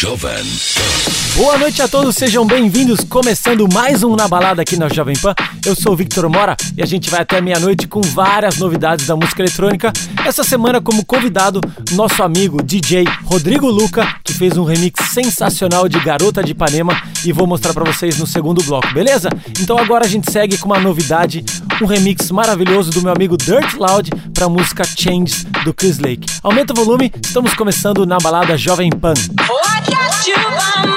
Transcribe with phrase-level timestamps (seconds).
[0.00, 0.30] Jovem
[1.36, 3.00] Boa noite a todos, sejam bem-vindos.
[3.04, 5.34] Começando mais um Na Balada aqui na Jovem Pan.
[5.64, 9.14] Eu sou o Victor Mora e a gente vai até meia-noite com várias novidades da
[9.14, 9.92] música eletrônica.
[10.24, 11.60] Essa semana, como convidado,
[11.92, 17.32] nosso amigo DJ Rodrigo Luca, que fez um remix sensacional de Garota de Ipanema e
[17.32, 19.28] vou mostrar para vocês no segundo bloco, beleza?
[19.60, 21.44] Então agora a gente segue com uma novidade,
[21.80, 26.26] um remix maravilhoso do meu amigo Dirt Loud para a música Changes do Chris Lake.
[26.42, 29.14] Aumenta o volume, estamos começando na balada Jovem Pan.
[30.32, 30.89] Changes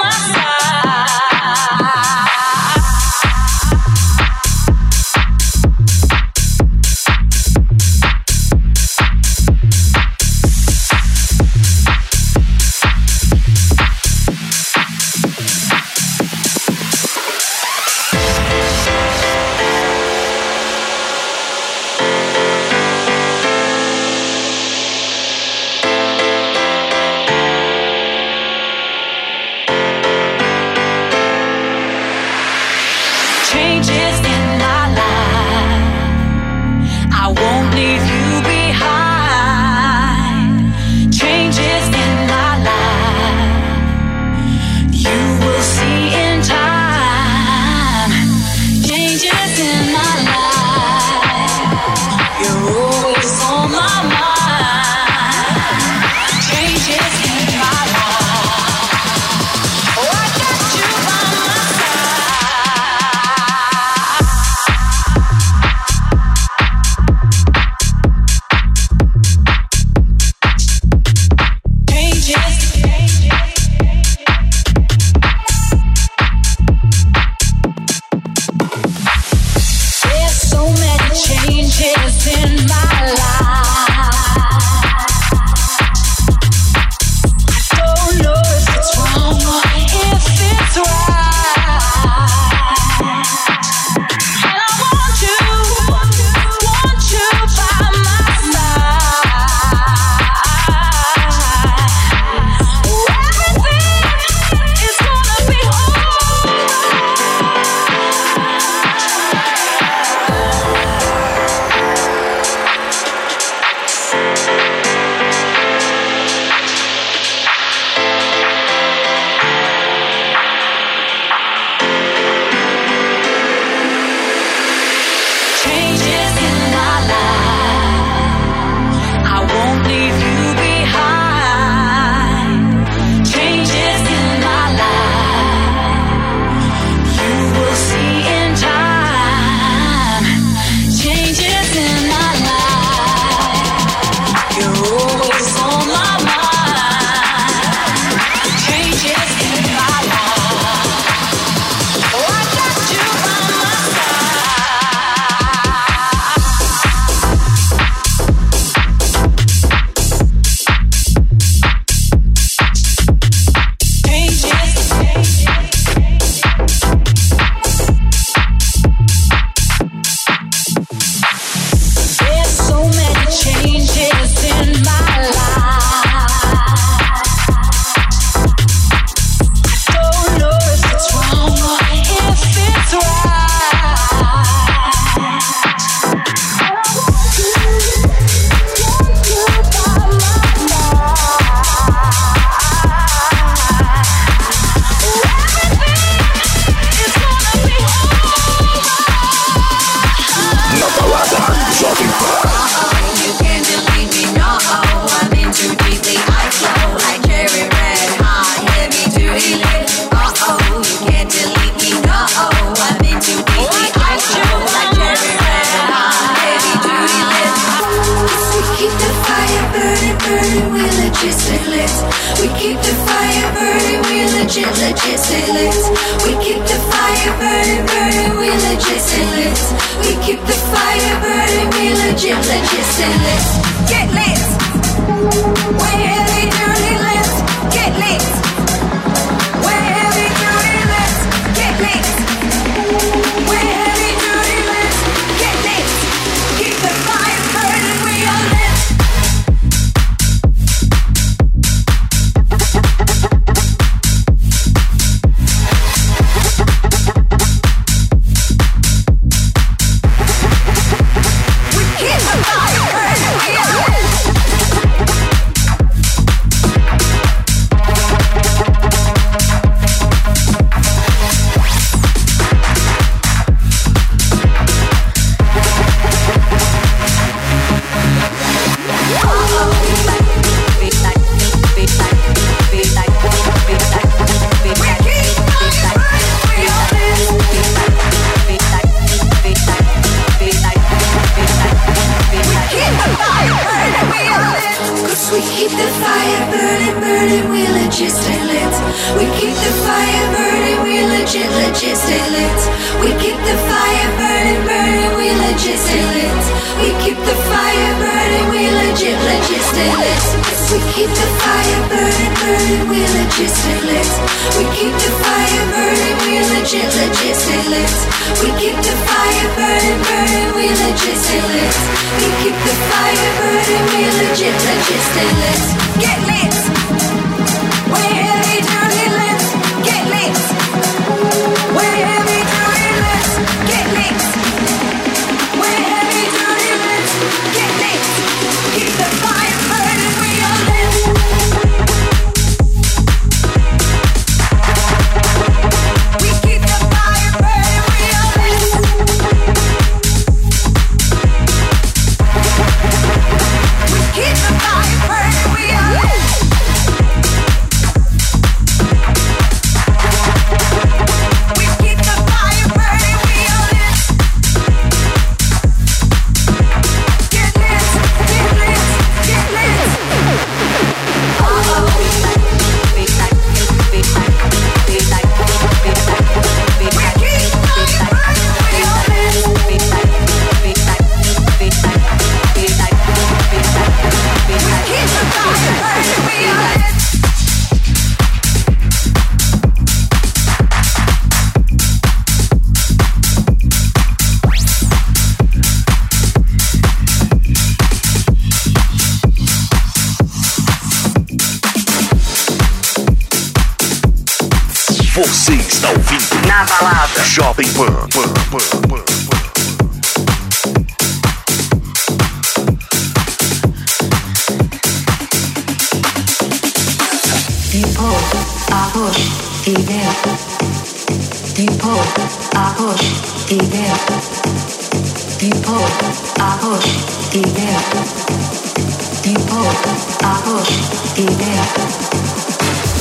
[431.26, 431.64] idea.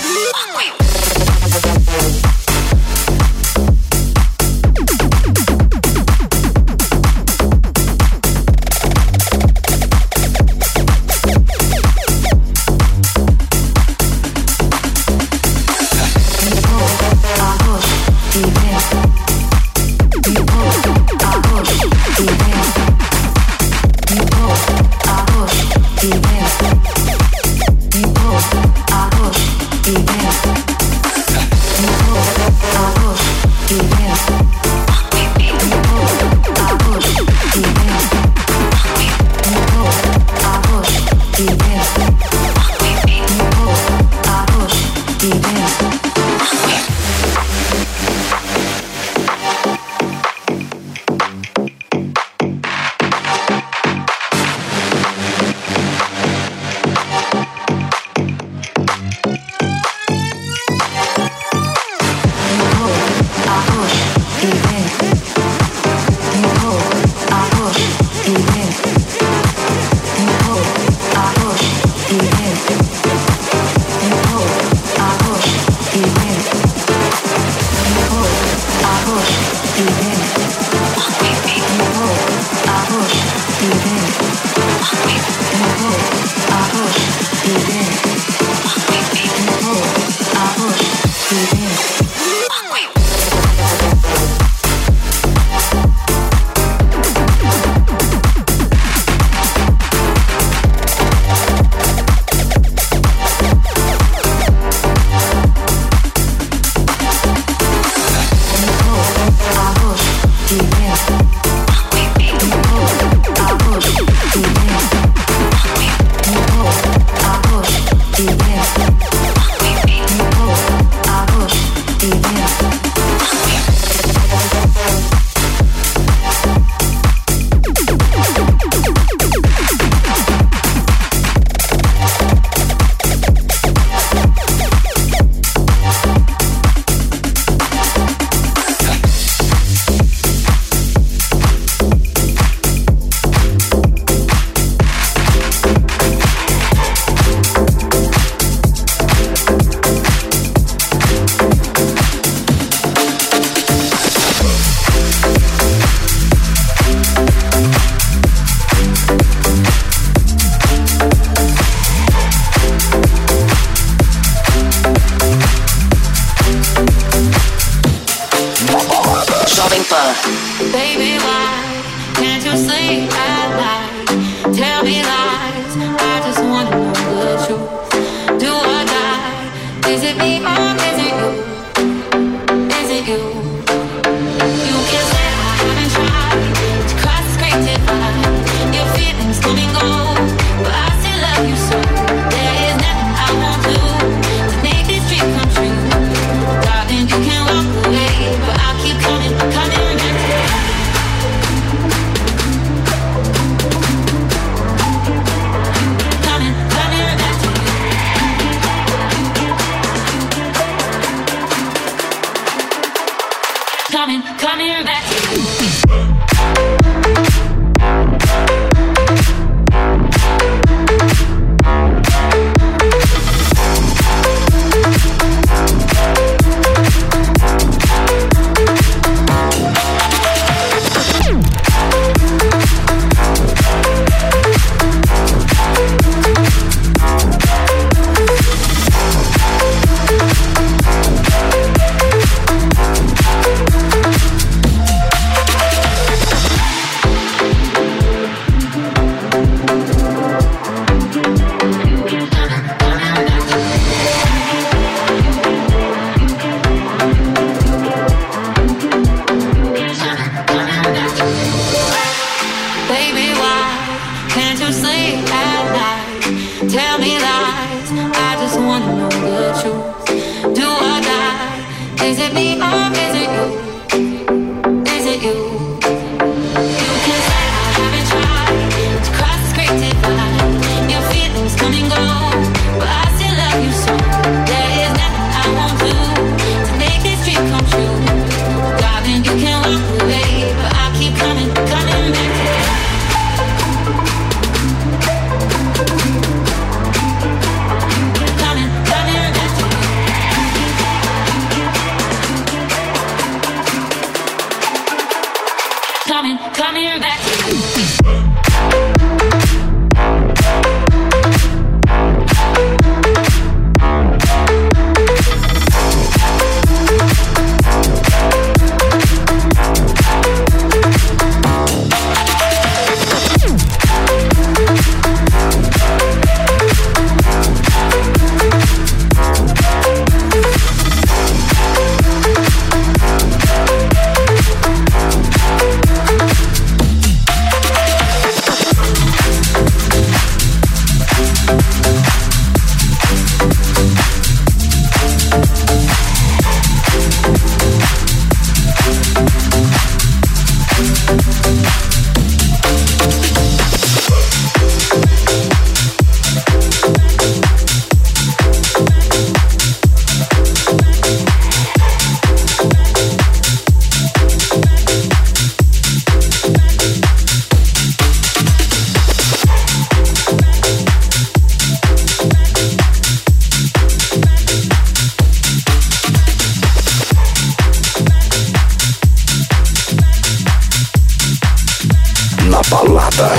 [382.70, 383.30] Balada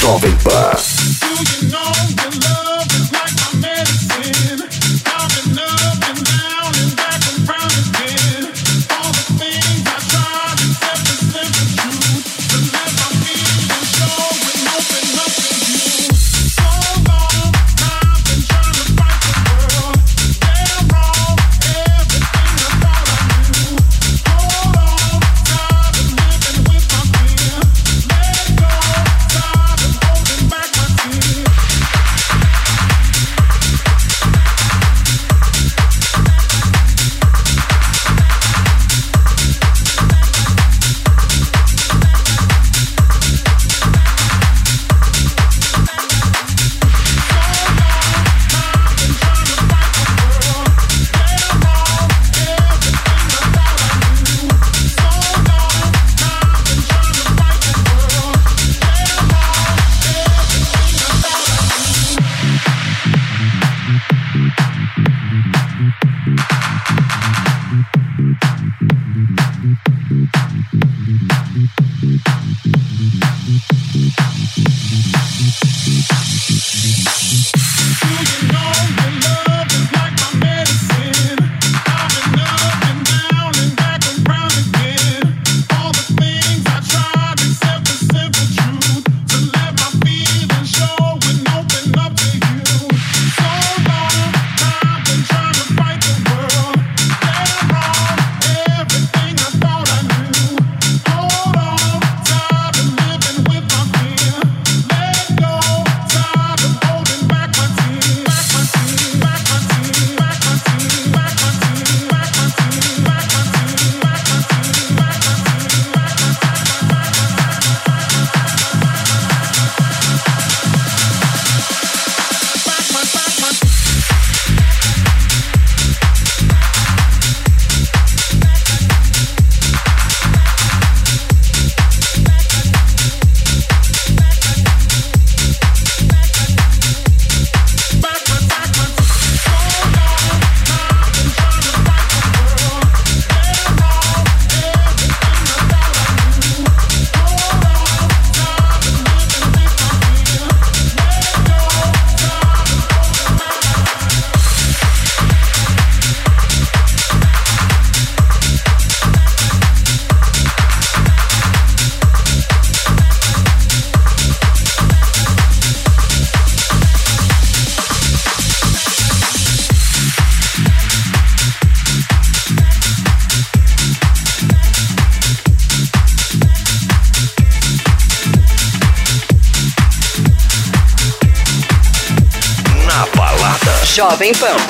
[0.00, 0.97] Jovem Pan.
[184.28, 184.67] Info.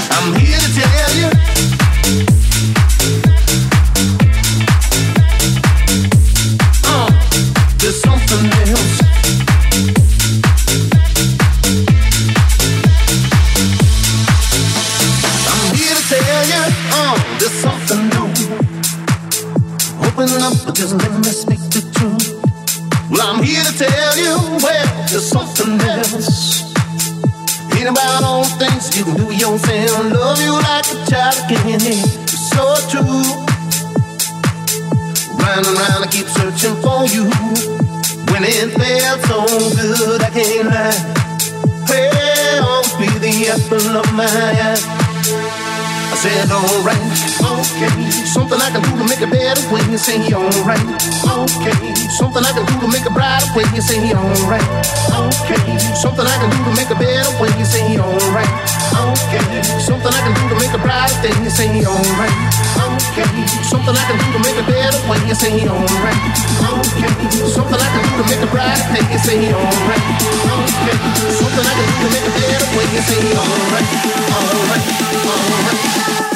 [27.88, 30.12] Ain't about all the things you can do yourself.
[30.12, 31.80] Love you like a child again.
[31.80, 33.24] It's so true.
[35.40, 37.24] Round and round, I keep searching for you.
[38.28, 41.00] When it felt so good, I can't lie.
[41.88, 45.67] Hey, always be the apple of my eye.
[46.08, 46.98] I said, alright,
[47.38, 47.92] okay.
[48.24, 50.80] Something I can do to make it better when you say alright,
[51.24, 51.94] okay.
[52.08, 54.64] Something I can do to make it brighter when you say alright,
[55.12, 55.62] okay.
[55.94, 58.52] Something I can do to make it better when you say alright,
[58.96, 59.62] okay.
[59.78, 62.36] Something I can do to make it brighter when you say alright,
[62.80, 62.87] okay.
[62.98, 66.18] Something I can to make it better when you say alright,
[66.82, 67.12] okay.
[67.46, 70.04] Something I can to make it brighter when you say alright,
[70.58, 70.96] okay.
[71.30, 73.88] Something I can to make it better when you say alright,
[74.34, 74.84] alright.
[75.28, 76.27] Alright,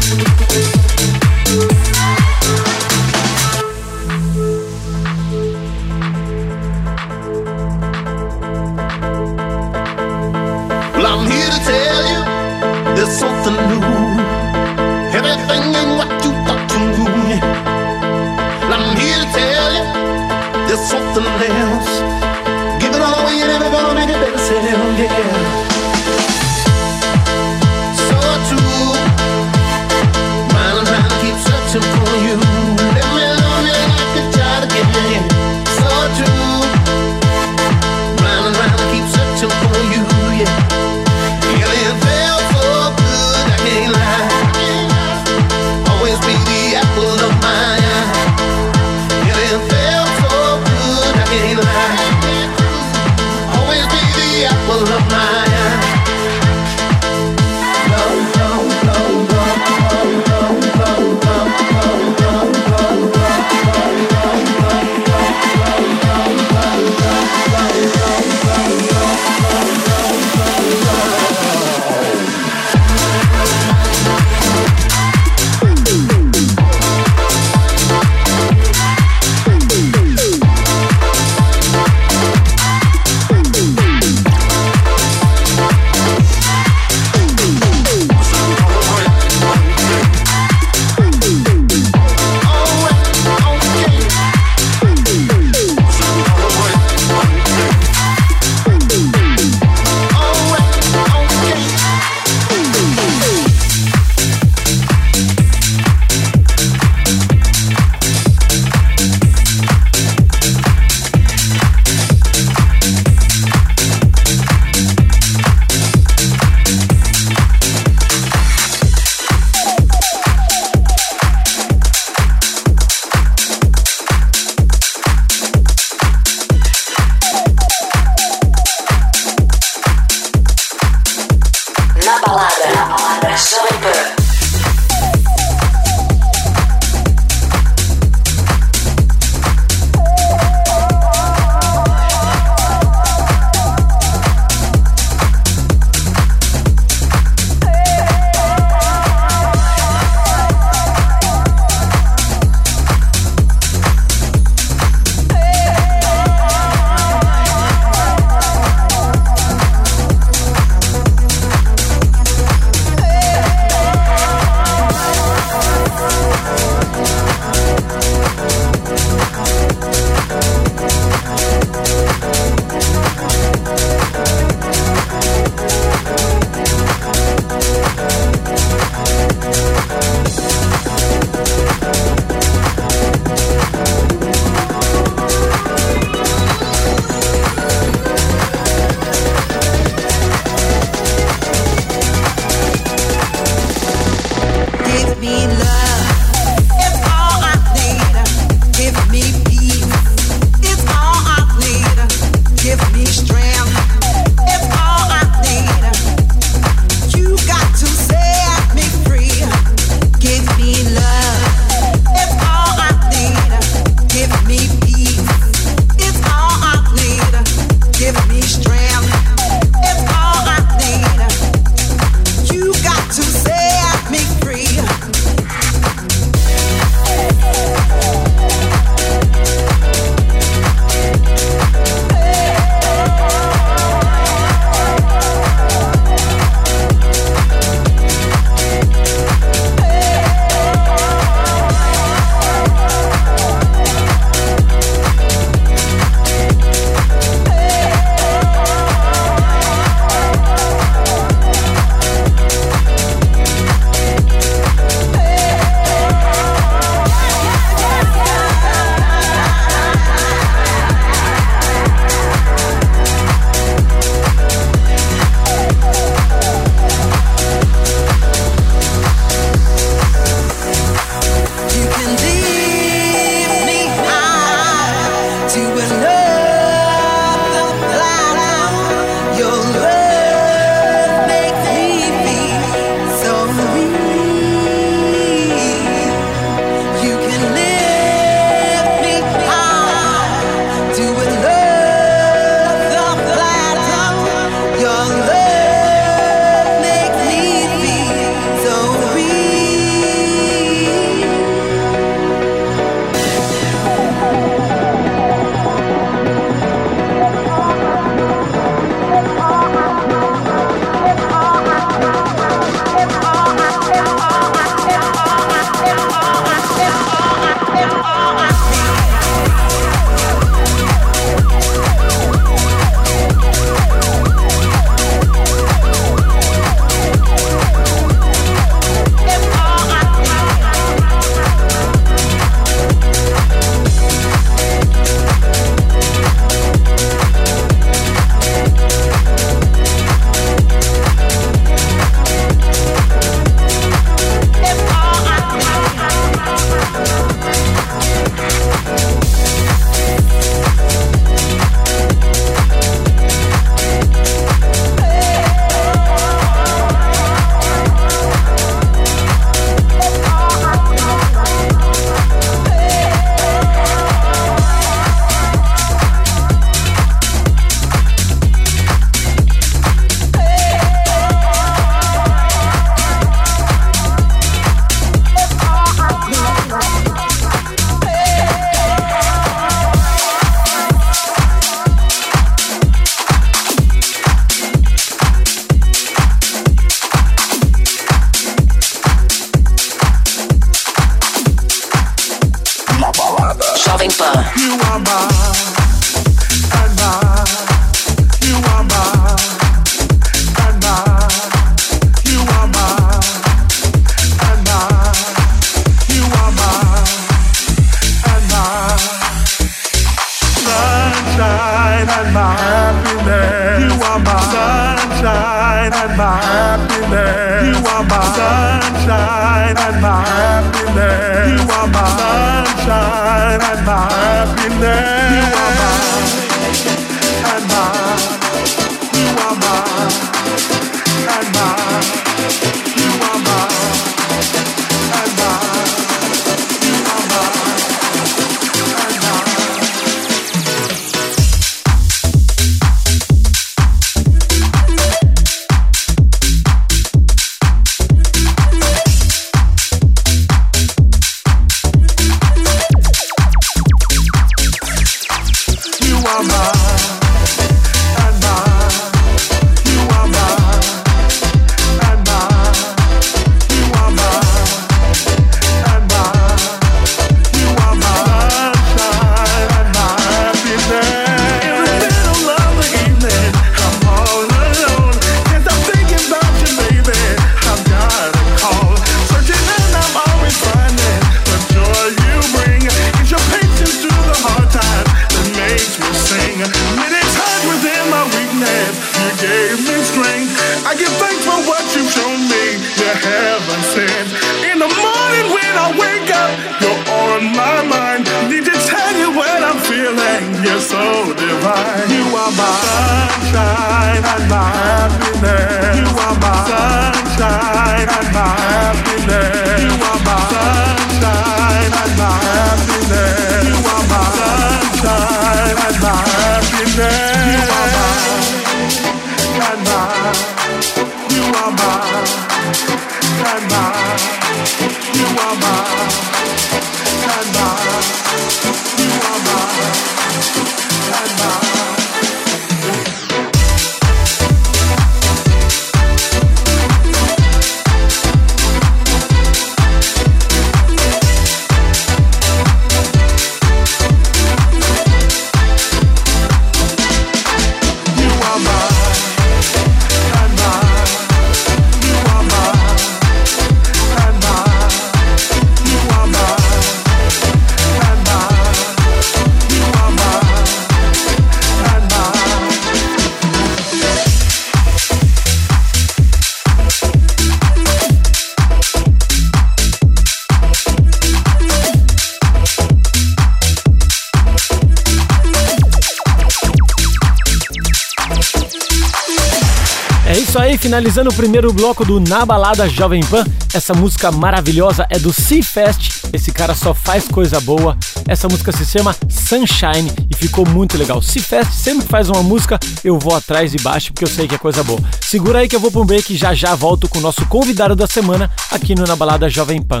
[580.76, 583.44] aí, finalizando o primeiro bloco do Na Balada Jovem Pan.
[583.74, 586.26] Essa música maravilhosa é do Seafest.
[586.32, 587.96] Esse cara só faz coisa boa.
[588.28, 591.20] Essa música se chama Sunshine e ficou muito legal.
[591.20, 594.54] Seafest sempre que faz uma música, eu vou atrás e baixo porque eu sei que
[594.54, 595.00] é coisa boa.
[595.20, 597.44] Segura aí que eu vou pra um break e já já volto com o nosso
[597.46, 600.00] convidado da semana aqui no Na Balada Jovem Pan.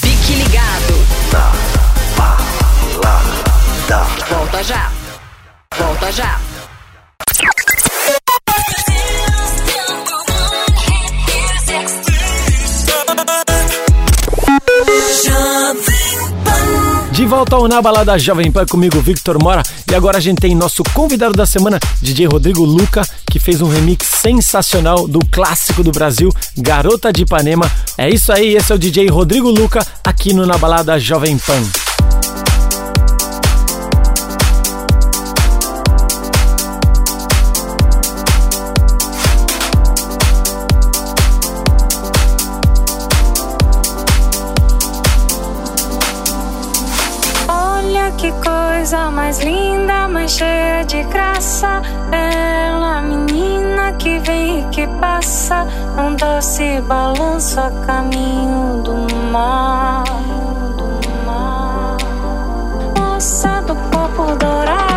[0.00, 0.92] Fique ligado.
[4.28, 4.92] Volta já.
[5.76, 6.51] Volta já.
[17.22, 19.62] De volta ao Na Balada Jovem Pan comigo, Victor Mora.
[19.88, 23.68] E agora a gente tem nosso convidado da semana, DJ Rodrigo Luca, que fez um
[23.68, 27.70] remix sensacional do clássico do Brasil, Garota de Ipanema.
[27.96, 31.62] É isso aí, esse é o DJ Rodrigo Luca, aqui no Na Balada Jovem Pan.
[49.32, 51.80] Mais linda, mais cheia de graça.
[52.10, 55.66] Bela menina que vem e que passa.
[55.96, 58.92] Um doce balanço a caminho do
[59.32, 60.04] mar.
[60.76, 61.96] Do mar.
[62.98, 64.91] Moça do corpo dourado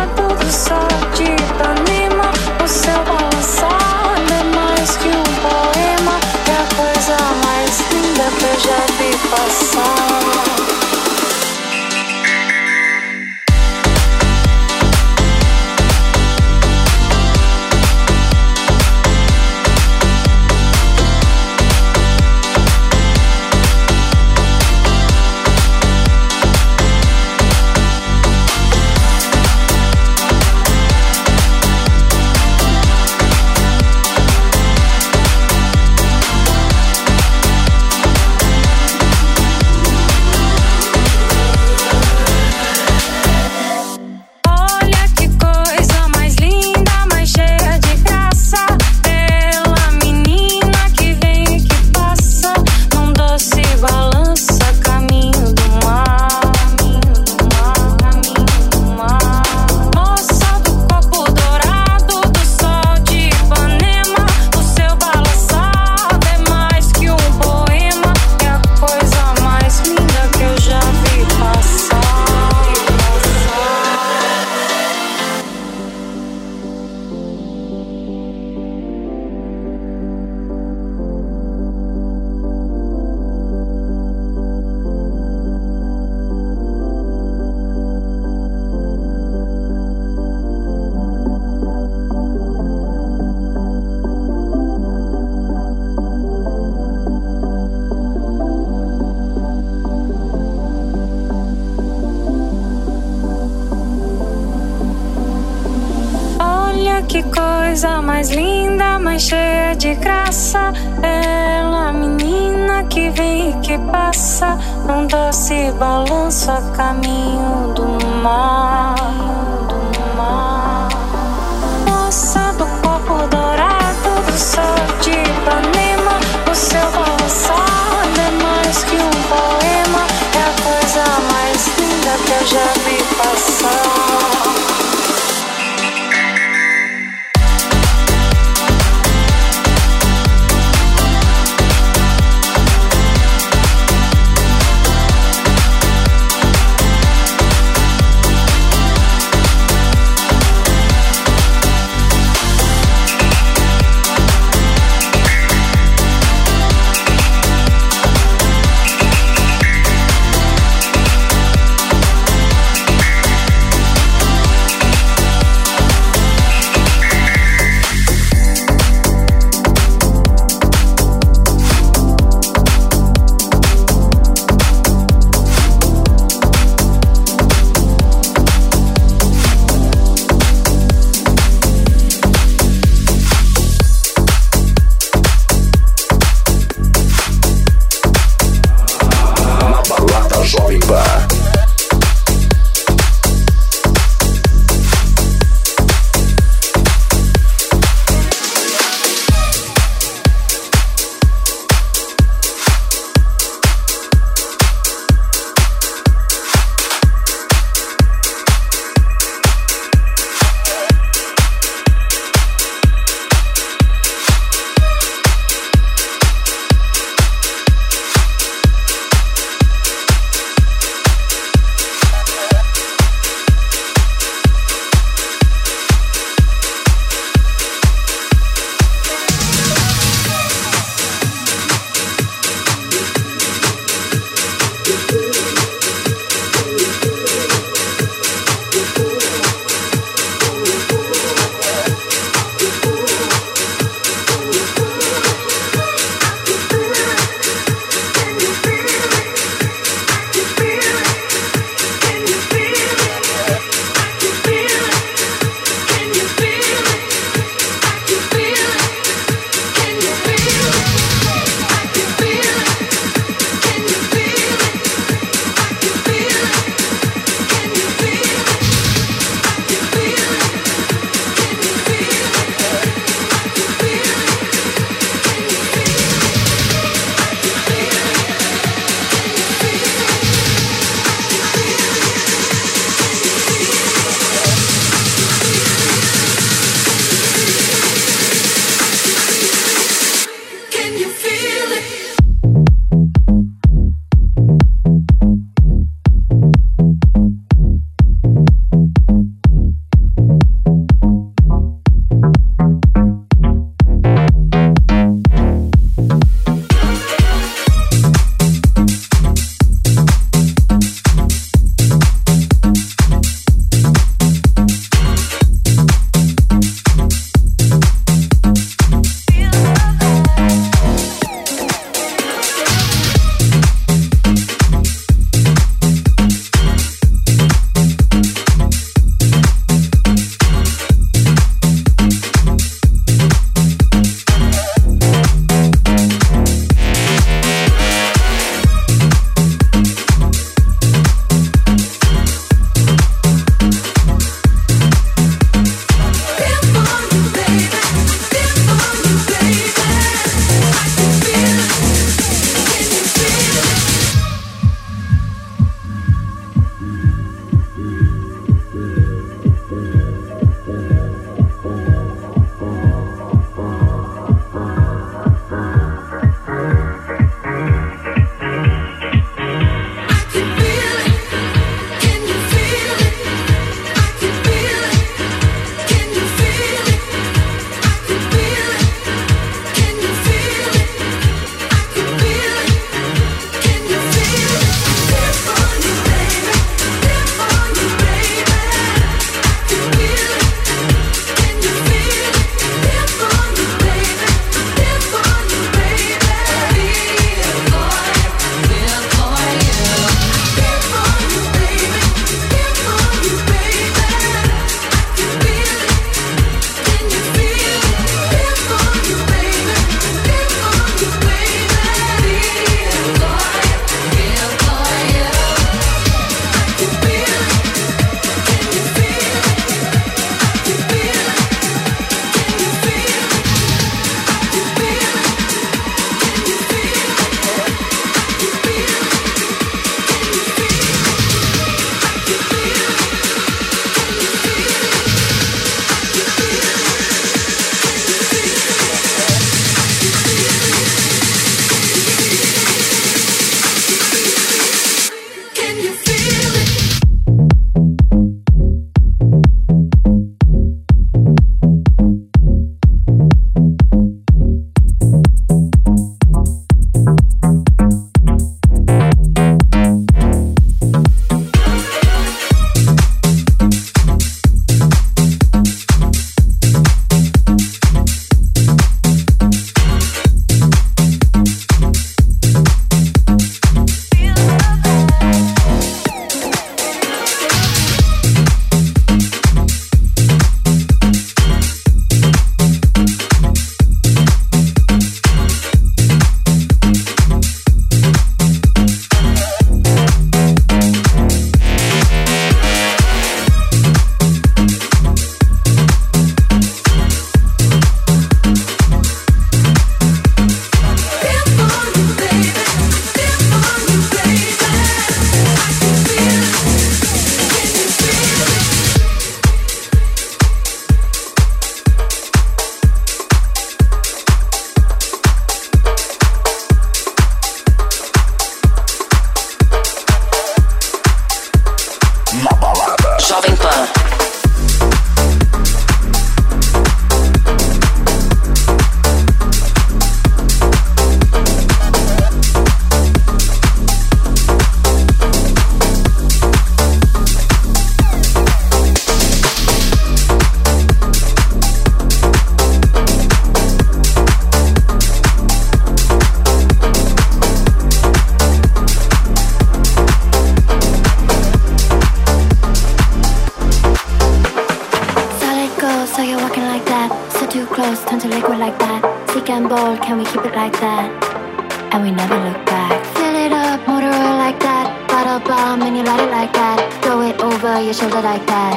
[562.16, 563.04] never look back.
[563.14, 564.86] Fill it up, motor oil like that.
[565.08, 566.78] Bottle bomb and you light it like that.
[567.02, 568.76] Throw it over your shoulder like that.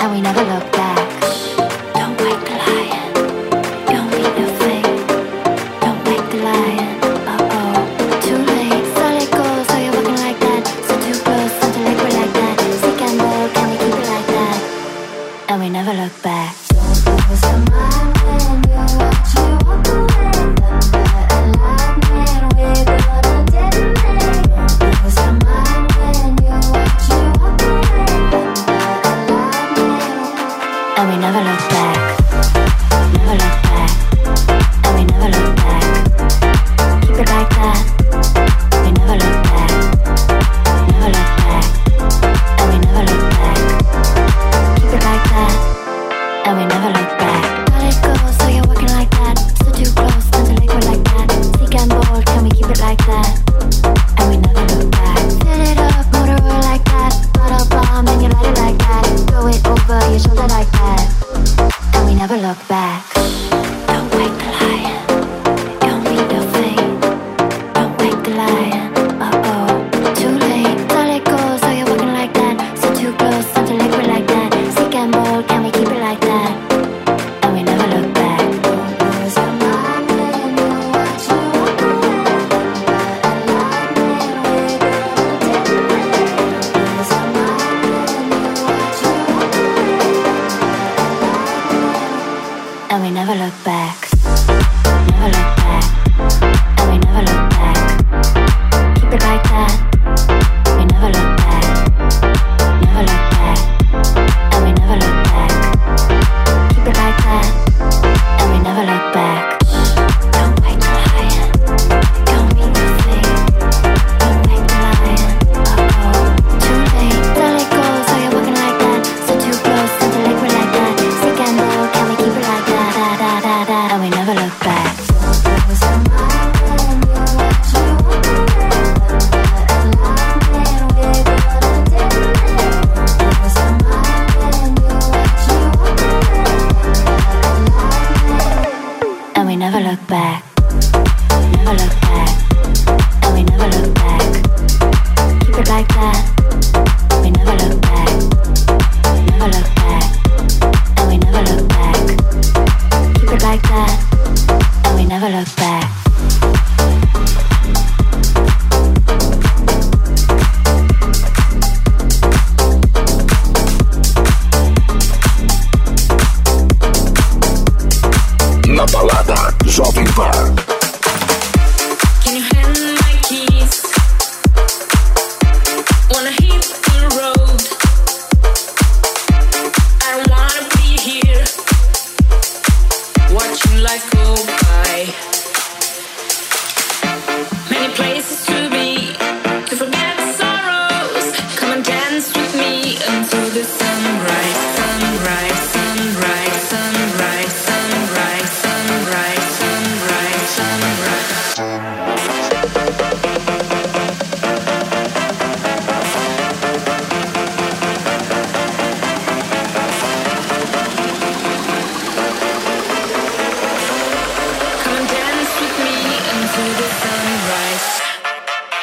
[0.00, 0.77] And we never look back.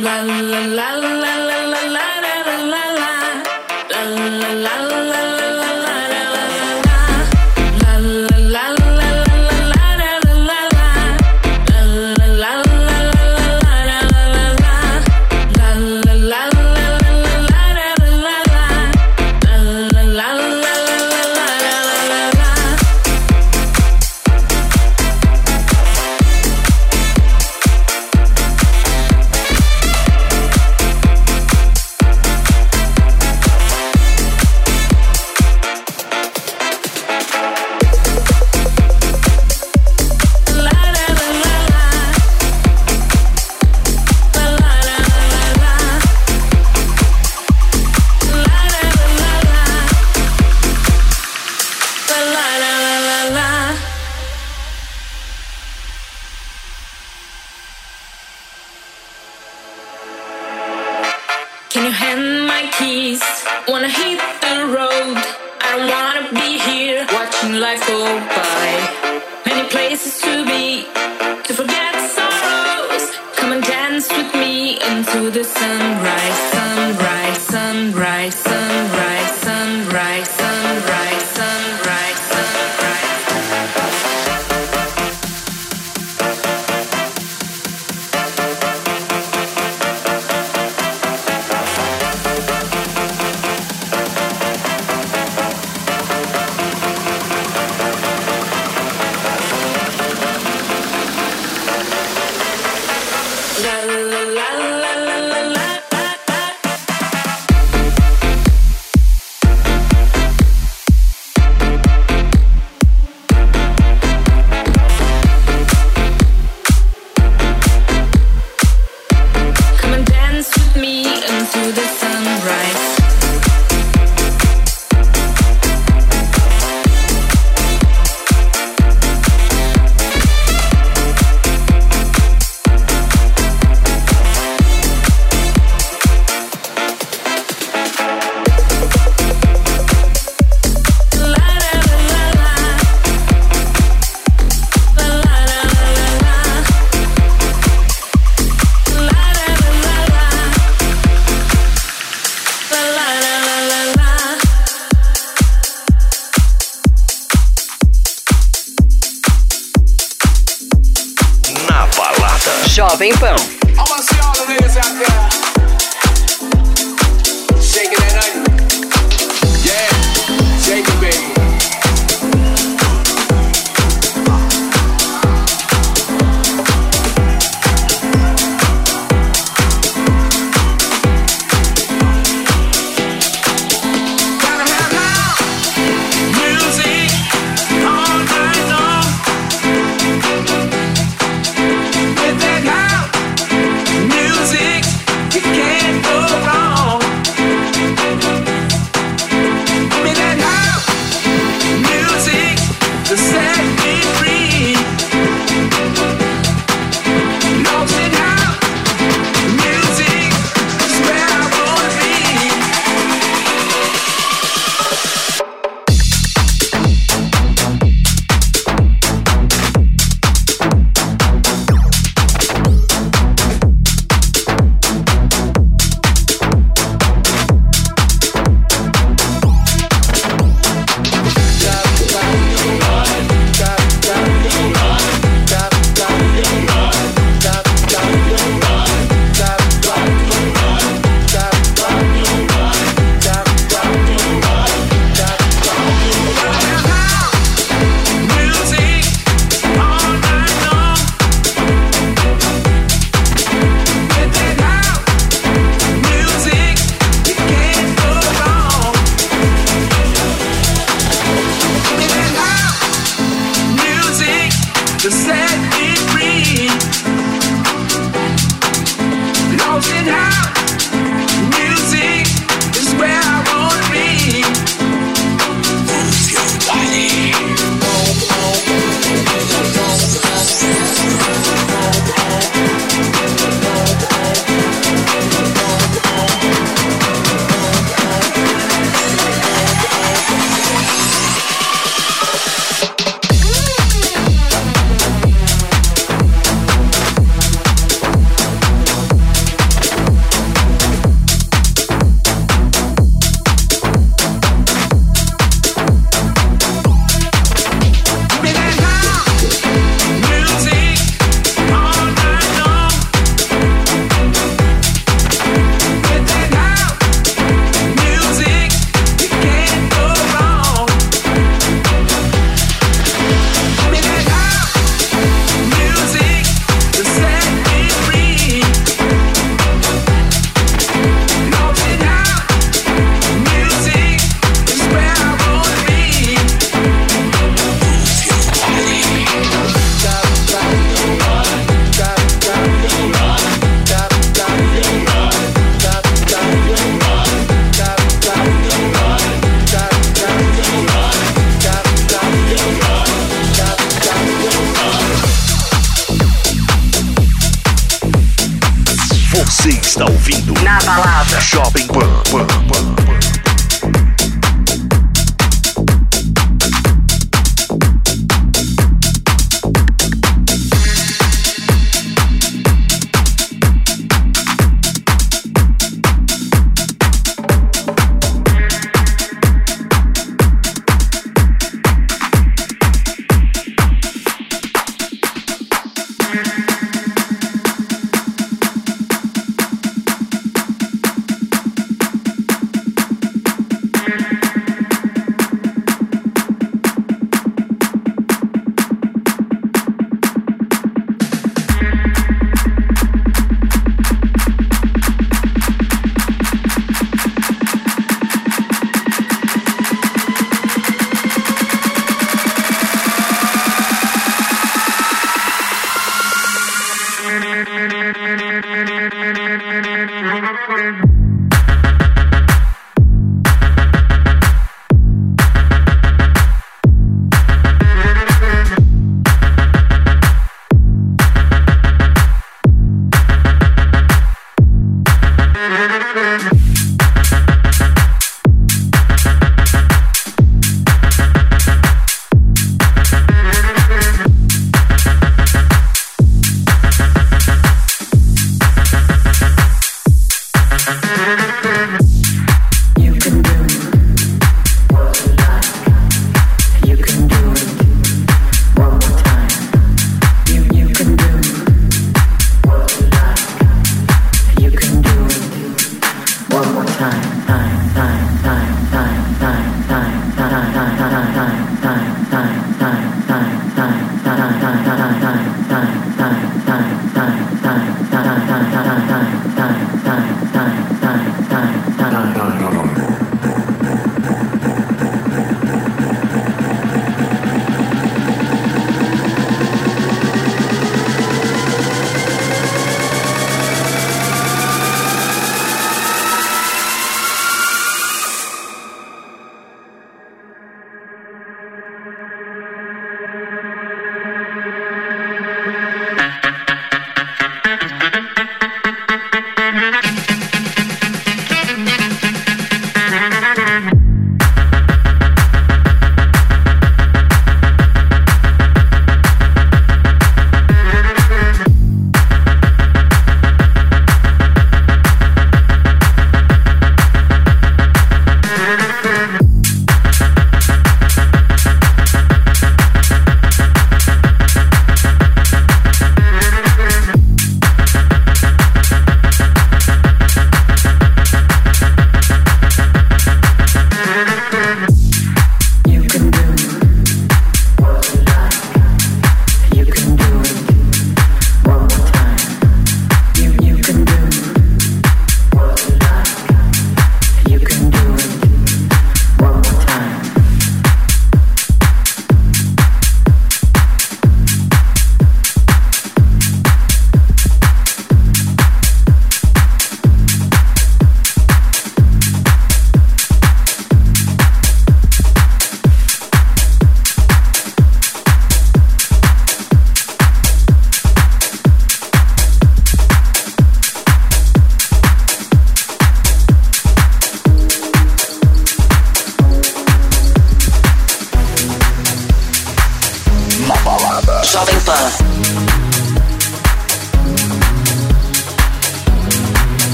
[0.00, 1.17] la la la la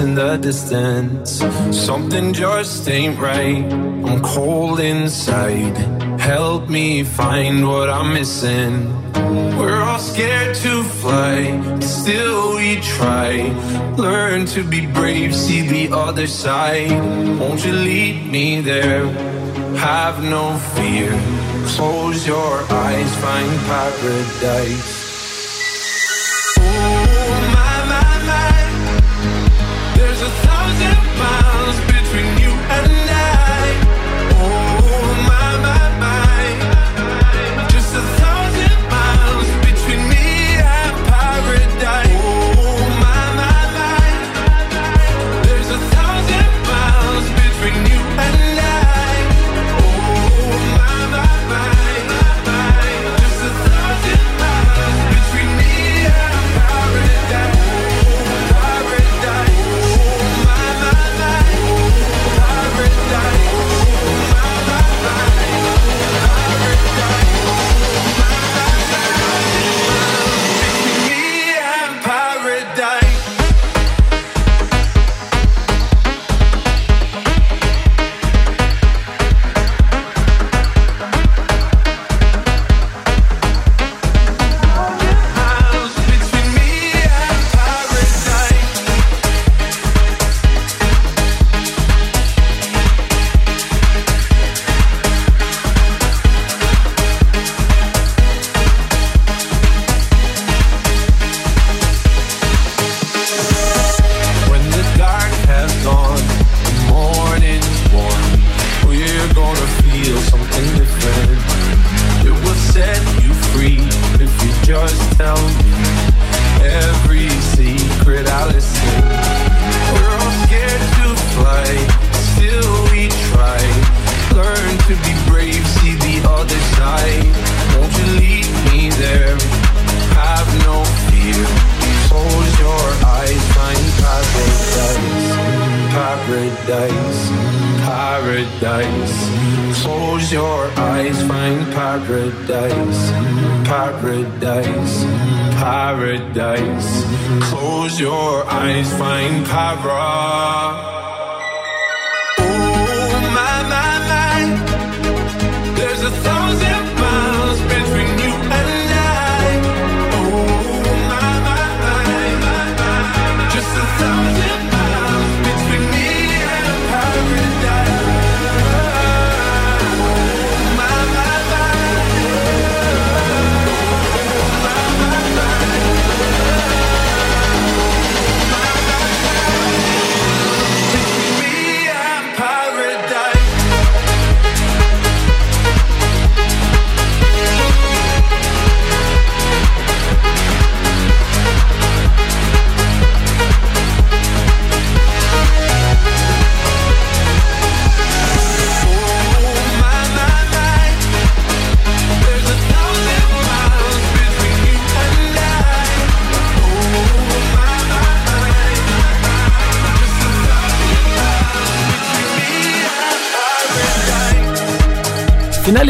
[0.00, 1.44] distance.
[1.70, 3.64] Something just ain't right.
[4.08, 5.76] I'm cold inside.
[6.18, 8.72] Help me find what I'm missing.
[9.58, 13.52] We're all scared to fly, still we try.
[13.96, 16.90] Learn to be brave, see the other side.
[17.38, 19.06] Won't you lead me there?
[19.76, 21.12] Have no fear.
[21.76, 24.99] Close your eyes, find paradise.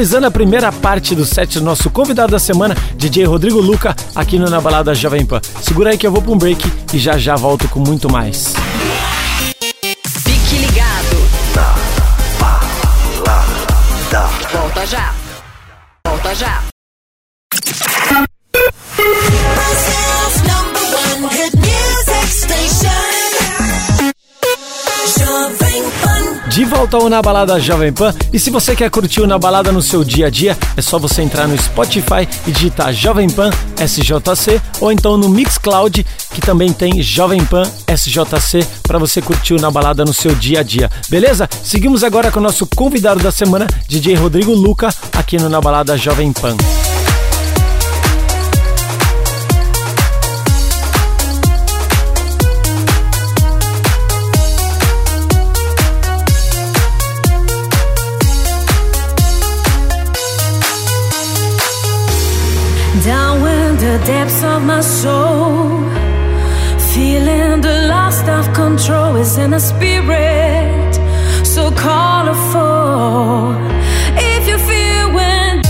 [0.00, 4.38] Finalizando a primeira parte do set do nosso convidado da semana, DJ Rodrigo Luca, aqui
[4.38, 5.42] no Na Balada Jovem Pan.
[5.60, 8.54] Segura aí que eu vou para um break e já já volto com muito mais.
[10.24, 11.16] Fique ligado.
[14.50, 15.19] Volta já.
[26.90, 28.12] Volta ao Na Balada Jovem Pan.
[28.32, 30.98] E se você quer curtir o Na Balada no seu dia a dia, é só
[30.98, 36.72] você entrar no Spotify e digitar Jovem Pan SJC ou então no Mixcloud, que também
[36.72, 40.90] tem Jovem Pan SJC para você curtir o Na Balada no seu dia a dia.
[41.08, 41.48] Beleza?
[41.62, 45.96] Seguimos agora com o nosso convidado da semana, DJ Rodrigo Luca, aqui no Na Balada
[45.96, 46.56] Jovem Pan.
[64.06, 65.68] Depths of my soul,
[66.92, 70.92] feeling the loss of control is in a spirit.
[71.44, 73.54] So colorful.
[74.32, 75.62] If you feel when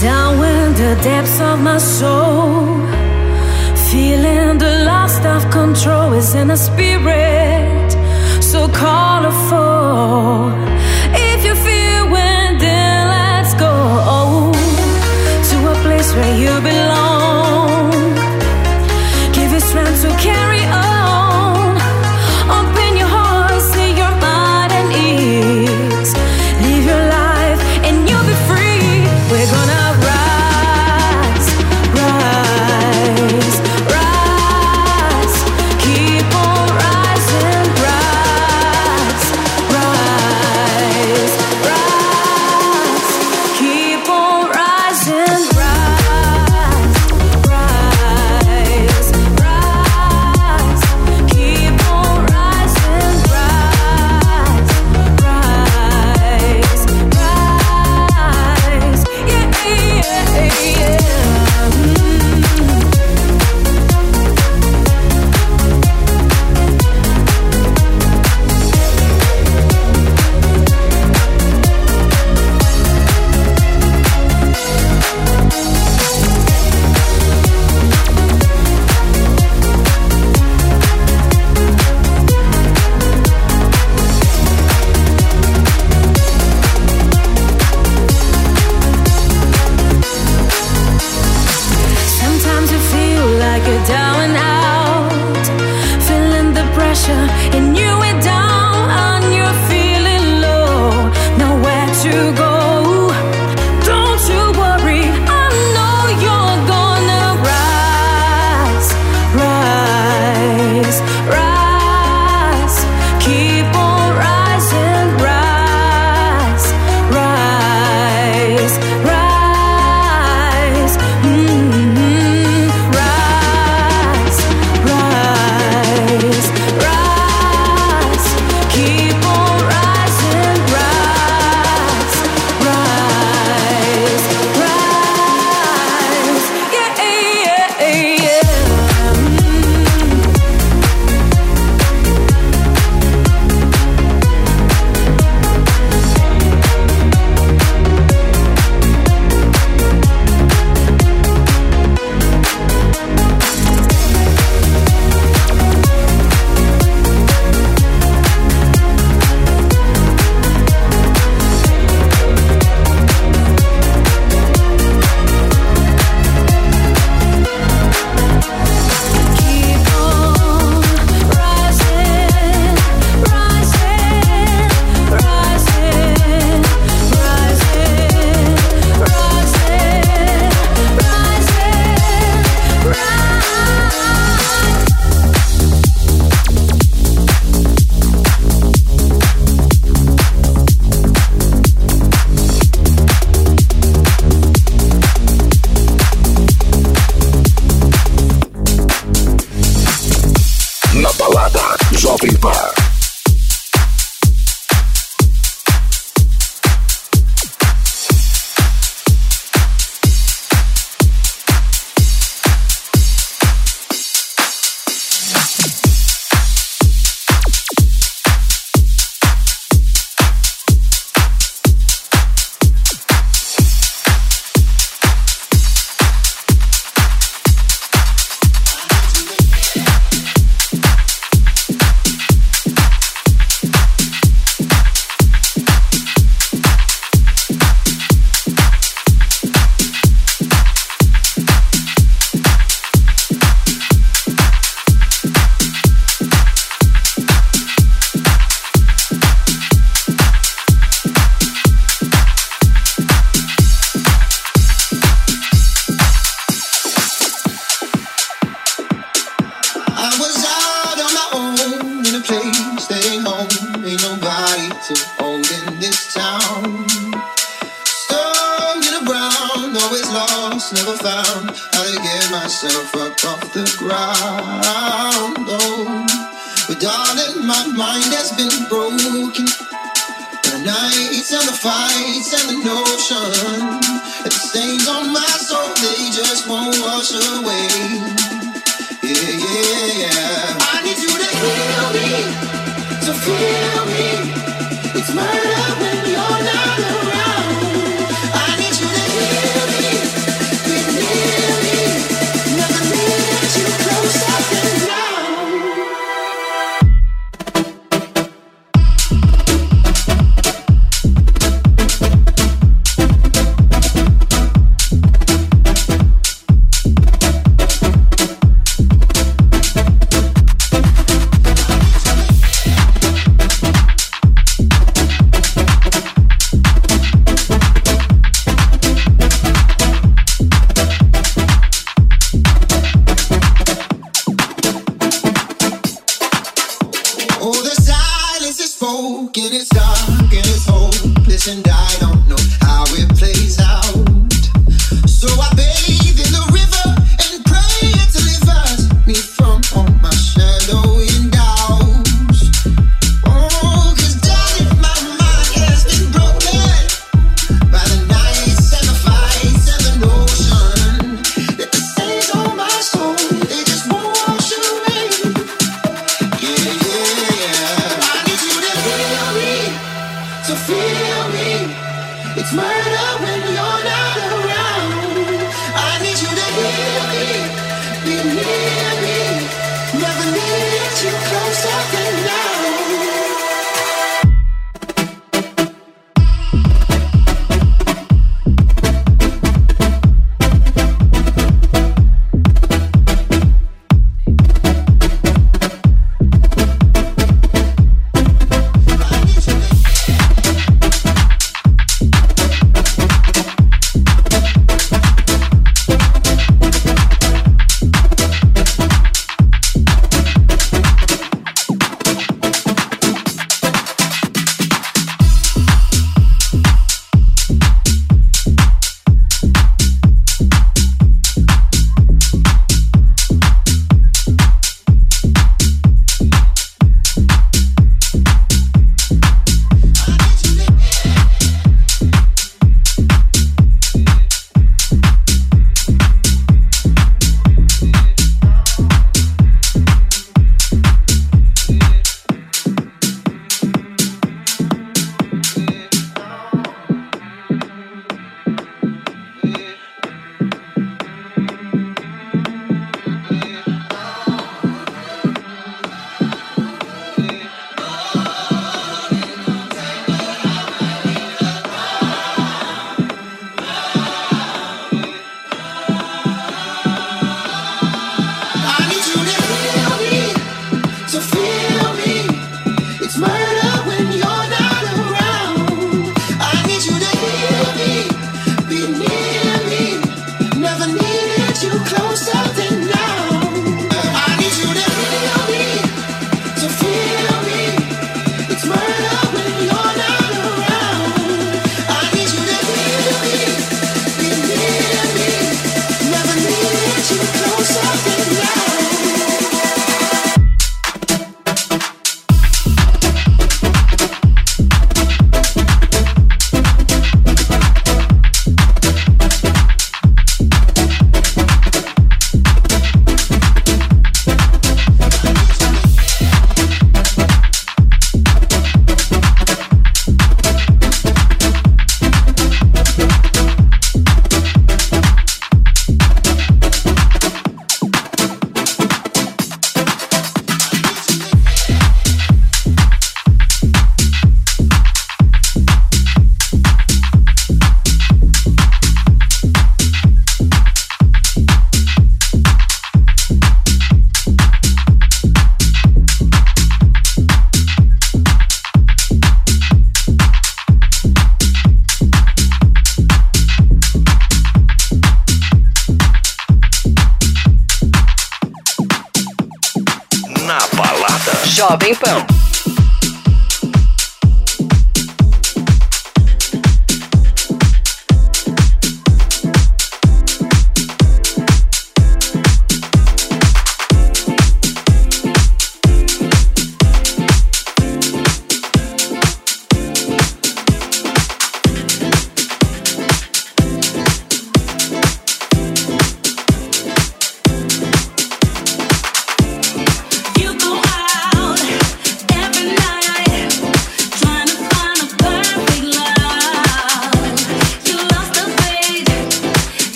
[0.00, 2.66] down in the depths of my soul,
[3.90, 7.57] feeling the loss of control is in a spirit
[8.48, 10.52] so colorful.
[11.12, 14.52] If you feel when, then let's go
[15.50, 17.07] to a place where you belong.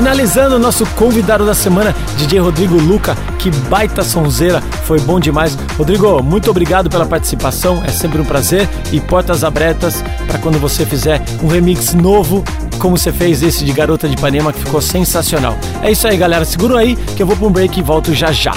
[0.00, 5.58] Finalizando o nosso convidado da semana, DJ Rodrigo Luca, que baita sonzeira, foi bom demais.
[5.76, 10.86] Rodrigo, muito obrigado pela participação, é sempre um prazer e portas abertas para quando você
[10.86, 12.42] fizer um remix novo,
[12.78, 15.54] como você fez esse de Garota de Ipanema, que ficou sensacional.
[15.82, 18.32] É isso aí, galera, segura aí que eu vou para um break e volto já
[18.32, 18.54] já.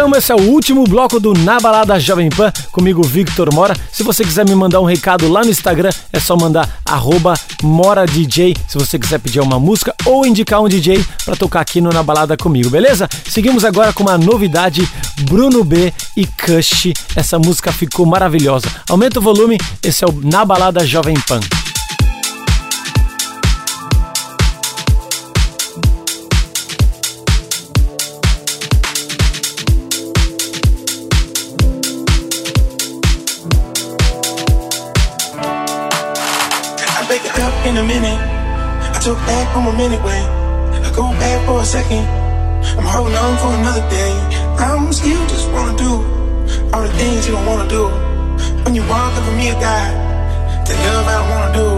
[0.00, 3.74] Vamos esse é o último bloco do Na Balada Jovem Pan, comigo Victor Mora.
[3.92, 6.68] Se você quiser me mandar um recado lá no Instagram, é só mandar
[7.64, 11.90] MoraDJ, se você quiser pedir uma música ou indicar um DJ pra tocar aqui no
[11.90, 13.08] Na Balada comigo, beleza?
[13.28, 14.88] Seguimos agora com uma novidade,
[15.22, 16.92] Bruno B e Kush.
[17.16, 18.68] Essa música ficou maravilhosa.
[18.88, 21.40] Aumenta o volume, esse é o Na Balada Jovem Pan.
[39.08, 40.22] Took back a minute way.
[40.86, 42.04] I go back for a second.
[42.76, 44.14] I'm holding on for another day.
[44.60, 45.92] I'm still just wanna do
[46.72, 47.84] all the things you don't wanna do.
[48.64, 49.88] When you walk up for me, a guy,
[50.68, 51.68] the love I don't wanna do.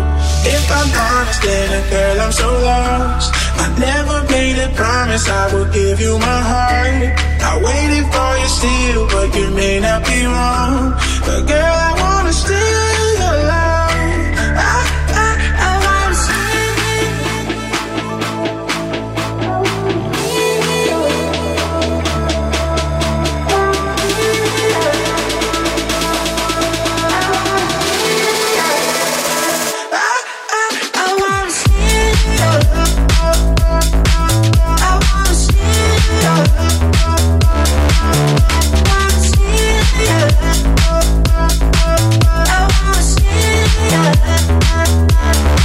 [0.56, 3.28] If I'm honest, then girl, I'm so lost.
[3.62, 7.02] I never made a promise I would give you my heart.
[7.50, 10.98] I waited for you still, but you may not be wrong.
[11.26, 12.99] But girl, I wanna steal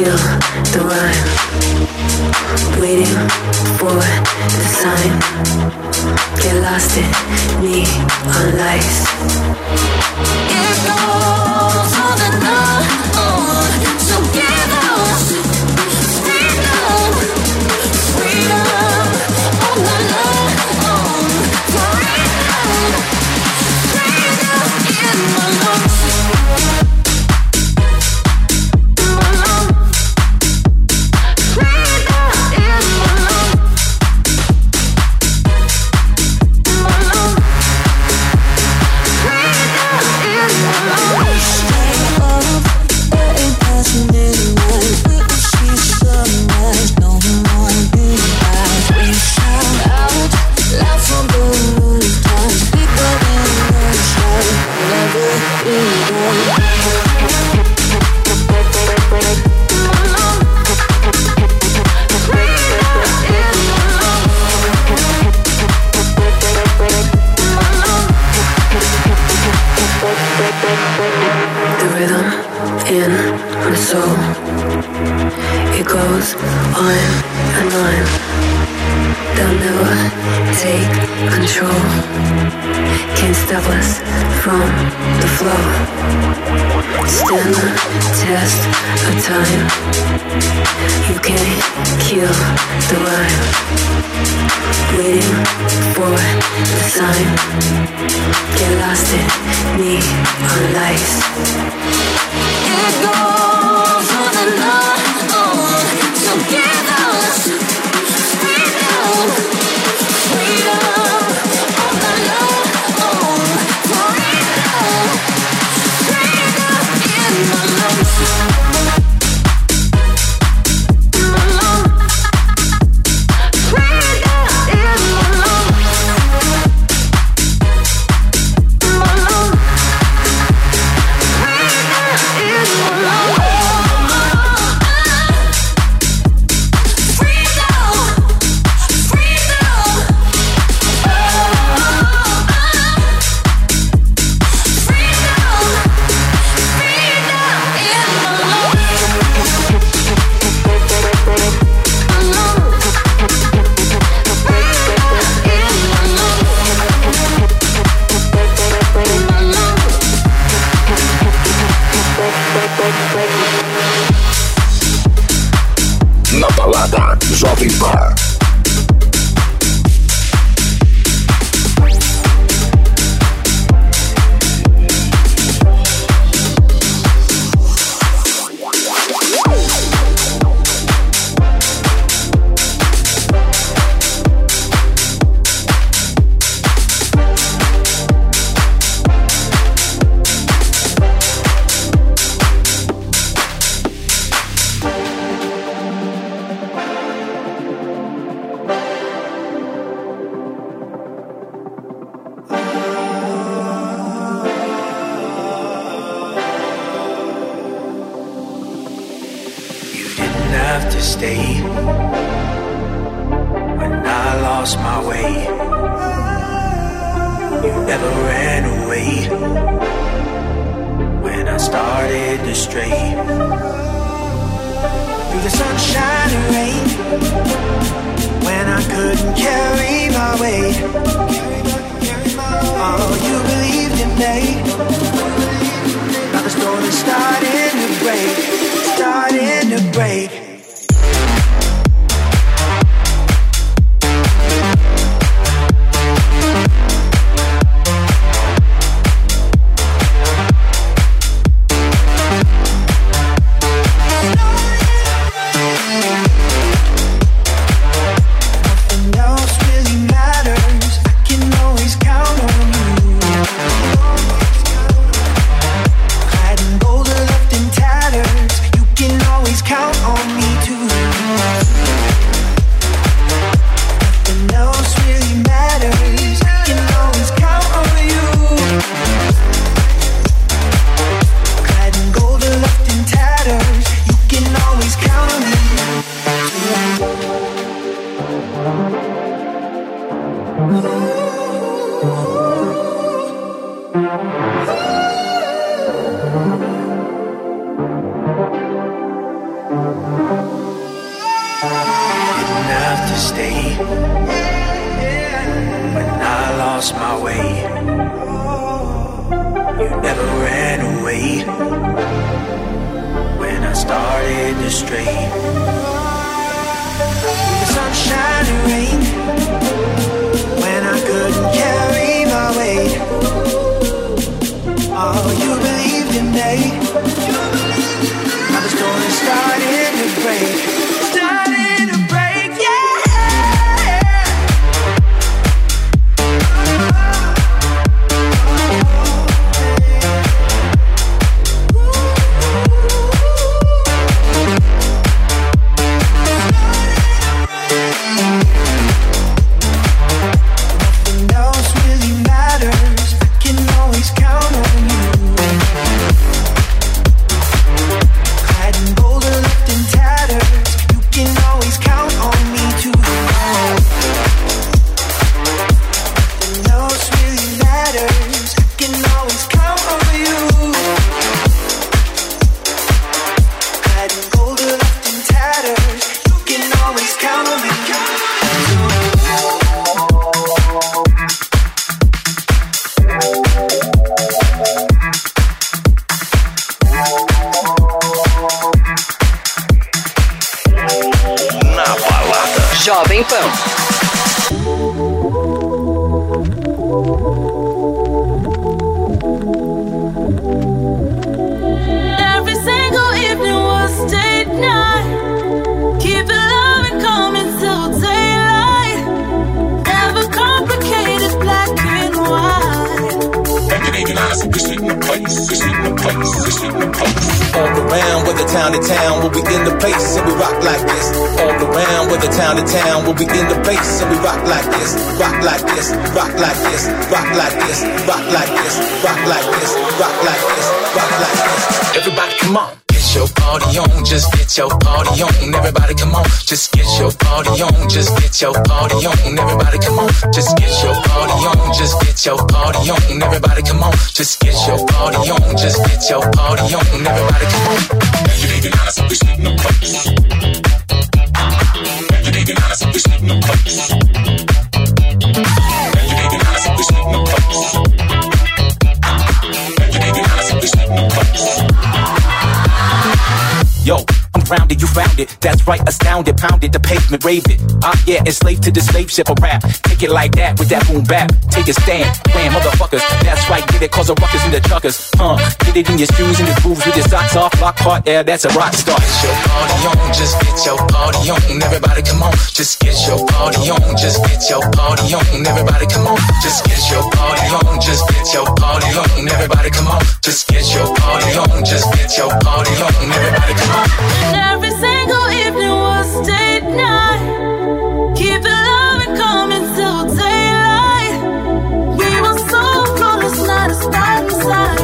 [0.00, 0.16] Feel
[0.72, 1.28] the rhyme.
[2.80, 3.18] Waiting
[3.76, 5.12] for the sign.
[6.40, 7.04] Get lost in
[7.60, 9.04] neon lights.
[10.56, 12.82] It goes on and on,
[13.14, 14.49] oh, so get.
[222.60, 222.90] astray.
[225.28, 226.84] Through the sunshine and rain,
[228.44, 230.76] when I couldn't carry my weight,
[232.84, 234.36] oh, you believed in me.
[236.32, 238.36] Now the storm is starting to break,
[238.94, 240.39] starting to break.
[440.32, 443.22] Just get your party on, just get your party on.
[443.22, 446.86] Everybody come on, just get your party on, just get your party on.
[447.06, 447.78] Everybody come on.
[448.50, 450.06] Recognize this ain't no place.
[452.26, 453.90] Recognize this ain't no place.
[455.96, 457.60] Recognize this ain't no place.
[459.94, 461.46] Recognize this ain't no place.
[463.84, 463.96] Yo,
[464.34, 465.36] I'm grounded, you found it.
[465.40, 467.60] That's right, astounded, pounded, the pavement, raved it.
[467.82, 469.62] Ah, yeah, enslaved to the slave ship of rap.
[469.88, 471.32] Take it like that with that boom bap.
[471.50, 473.02] Take a stand, ram, motherfuckers.
[473.22, 475.10] That's right, get it, cause a ruckus in the truckers.
[475.16, 477.54] Huh, get it in your shoes and your grooves with your socks off.
[477.60, 478.98] Lock part, yeah, that's a rock star.
[478.98, 481.62] Get your party on, just get your party on.
[481.62, 485.46] Everybody come on, just get your party on, just get your party on.
[485.46, 489.28] Everybody come on, just get your party on, just get your party on.
[489.28, 492.92] Everybody come on, just get your party on, just get your party on.
[493.10, 494.59] Everybody come on.
[494.80, 497.22] Single evening was date night.
[498.16, 501.16] Keep it loving, coming till daylight.
[502.00, 502.64] We were so
[503.46, 504.80] not a the the the.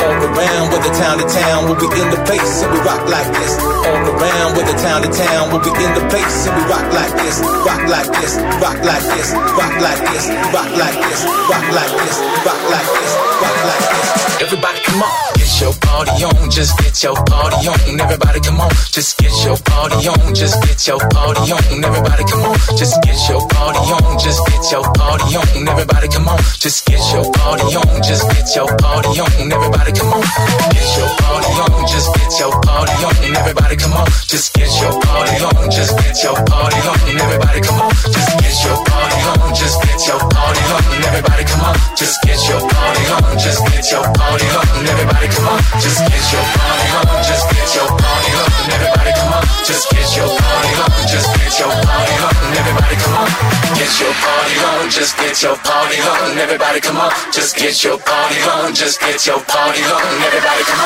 [0.00, 0.70] All around,
[1.00, 3.58] town to town, we'll be in the place and we rock like this.
[3.58, 7.14] All around, whether town to town, we'll be in the place and we rock like
[7.18, 7.40] this.
[7.66, 10.24] Rock like this, rock like this, rock like this,
[10.54, 11.20] rock like this,
[11.50, 12.16] rock like this,
[12.46, 13.10] rock like this,
[13.42, 14.29] rock like this.
[14.40, 18.00] Everybody come on, get your party on, just get your party on.
[18.00, 21.84] Everybody come on, just get your party on, just get your party on.
[21.84, 25.68] Everybody come on, just get your party on, just get your party on.
[25.68, 29.50] Everybody come on, just get your party on, just get your party on.
[29.50, 30.22] Everybody come on,
[30.70, 33.14] get your party on, just get your party on.
[33.34, 36.98] Everybody come on, just get your party on, just get your party on.
[37.18, 40.82] Everybody come on, just get your party on, just get your party on.
[41.10, 44.86] Everybody come on, just get your party on, just get your party on.
[44.86, 45.39] Everybody come on,
[45.80, 48.50] just get your party on, just get your party on.
[48.76, 52.34] Everybody come on, just get your party on, just get your party on.
[52.60, 53.28] Everybody come on,
[53.74, 56.38] get your party on, just get your party on.
[56.38, 60.02] Everybody come on, just get your party on, just get your party on.
[60.28, 60.80] Everybody come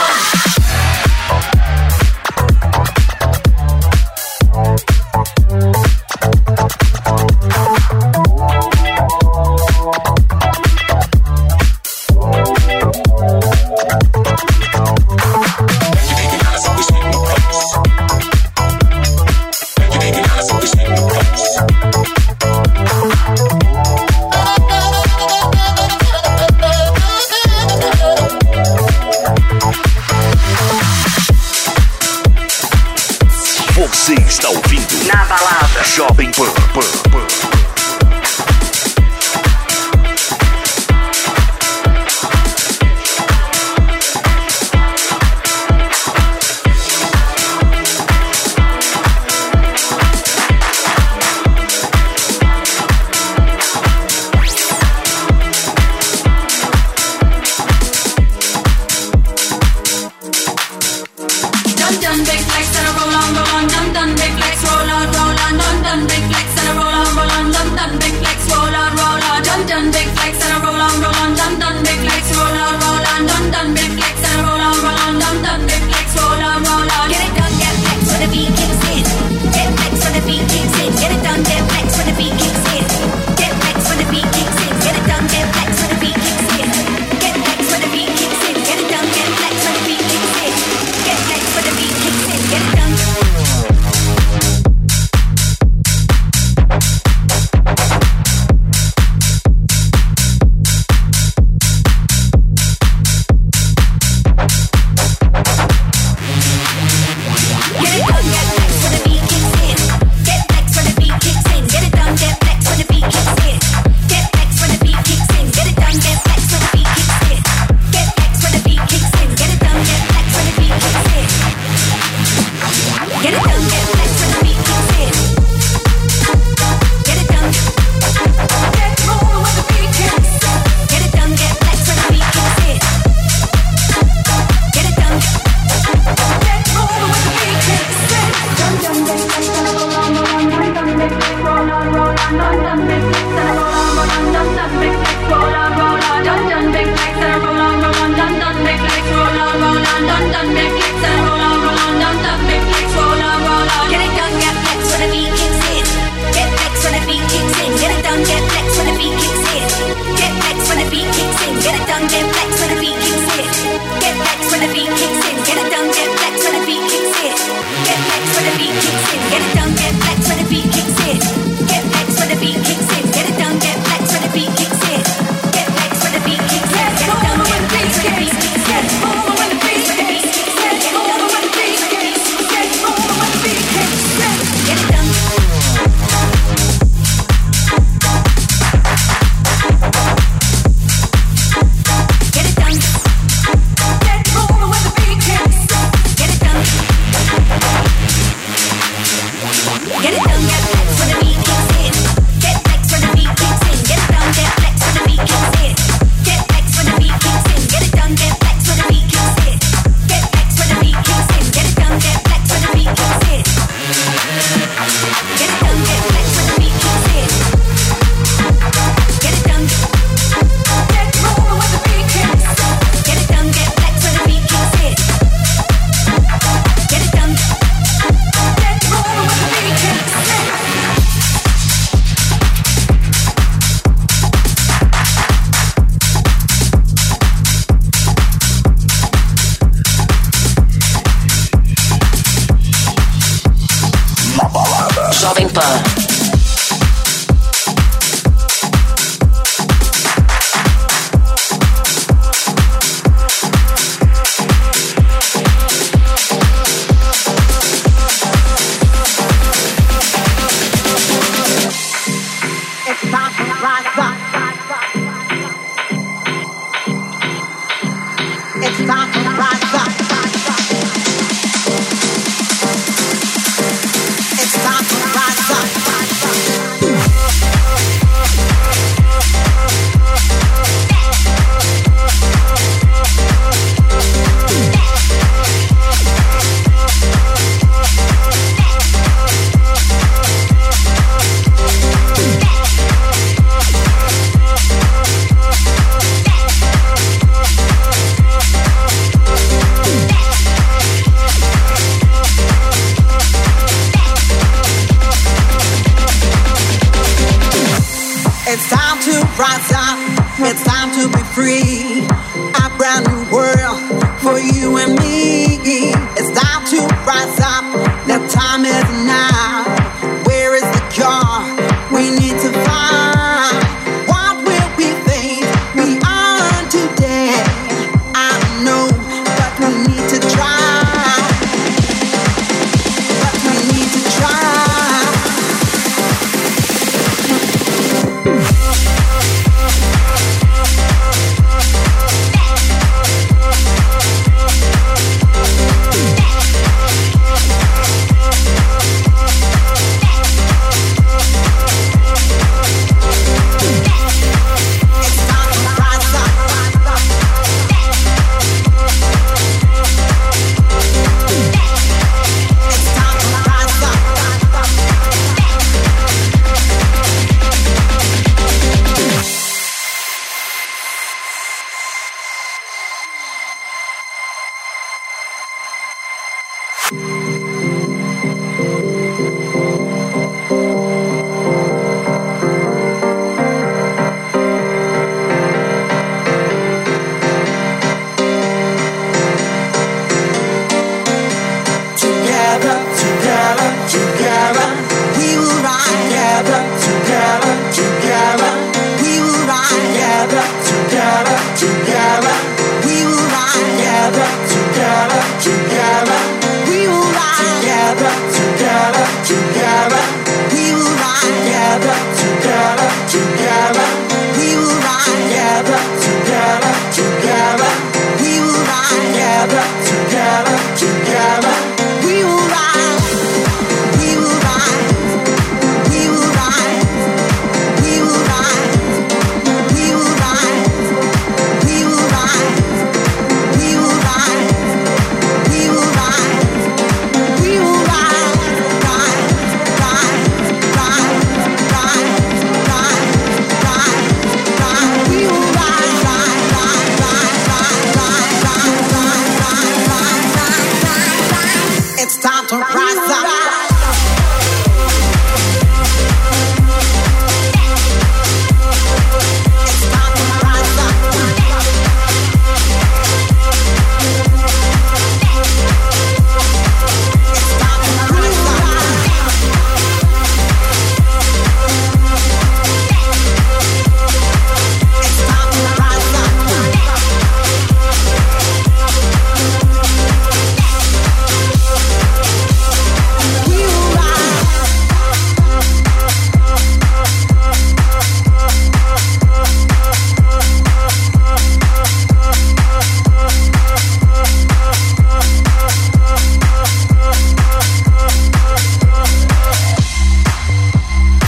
[4.74, 4.83] on.
[35.96, 37.03] Jovem Pan.
[310.36, 312.03] It's time to be free.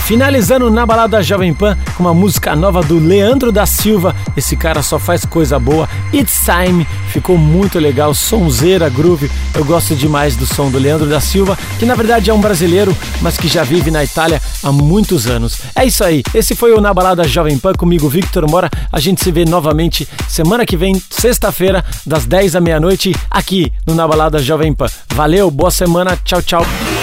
[0.07, 4.15] Finalizando na balada Jovem Pan com uma música nova do Leandro da Silva.
[4.37, 5.85] Esse cara só faz coisa boa.
[6.13, 9.29] It's Time ficou muito legal, sonzeira, groove.
[9.53, 12.95] Eu gosto demais do som do Leandro da Silva, que na verdade é um brasileiro,
[13.21, 15.57] mas que já vive na Itália há muitos anos.
[15.75, 16.23] É isso aí.
[16.33, 18.69] Esse foi o Na Balada Jovem Pan comigo, Victor Mora.
[18.89, 23.93] A gente se vê novamente semana que vem, sexta-feira, das 10 à meia-noite, aqui no
[23.93, 24.87] Na Balada Jovem Pan.
[25.13, 26.96] Valeu, boa semana, tchau, tchau.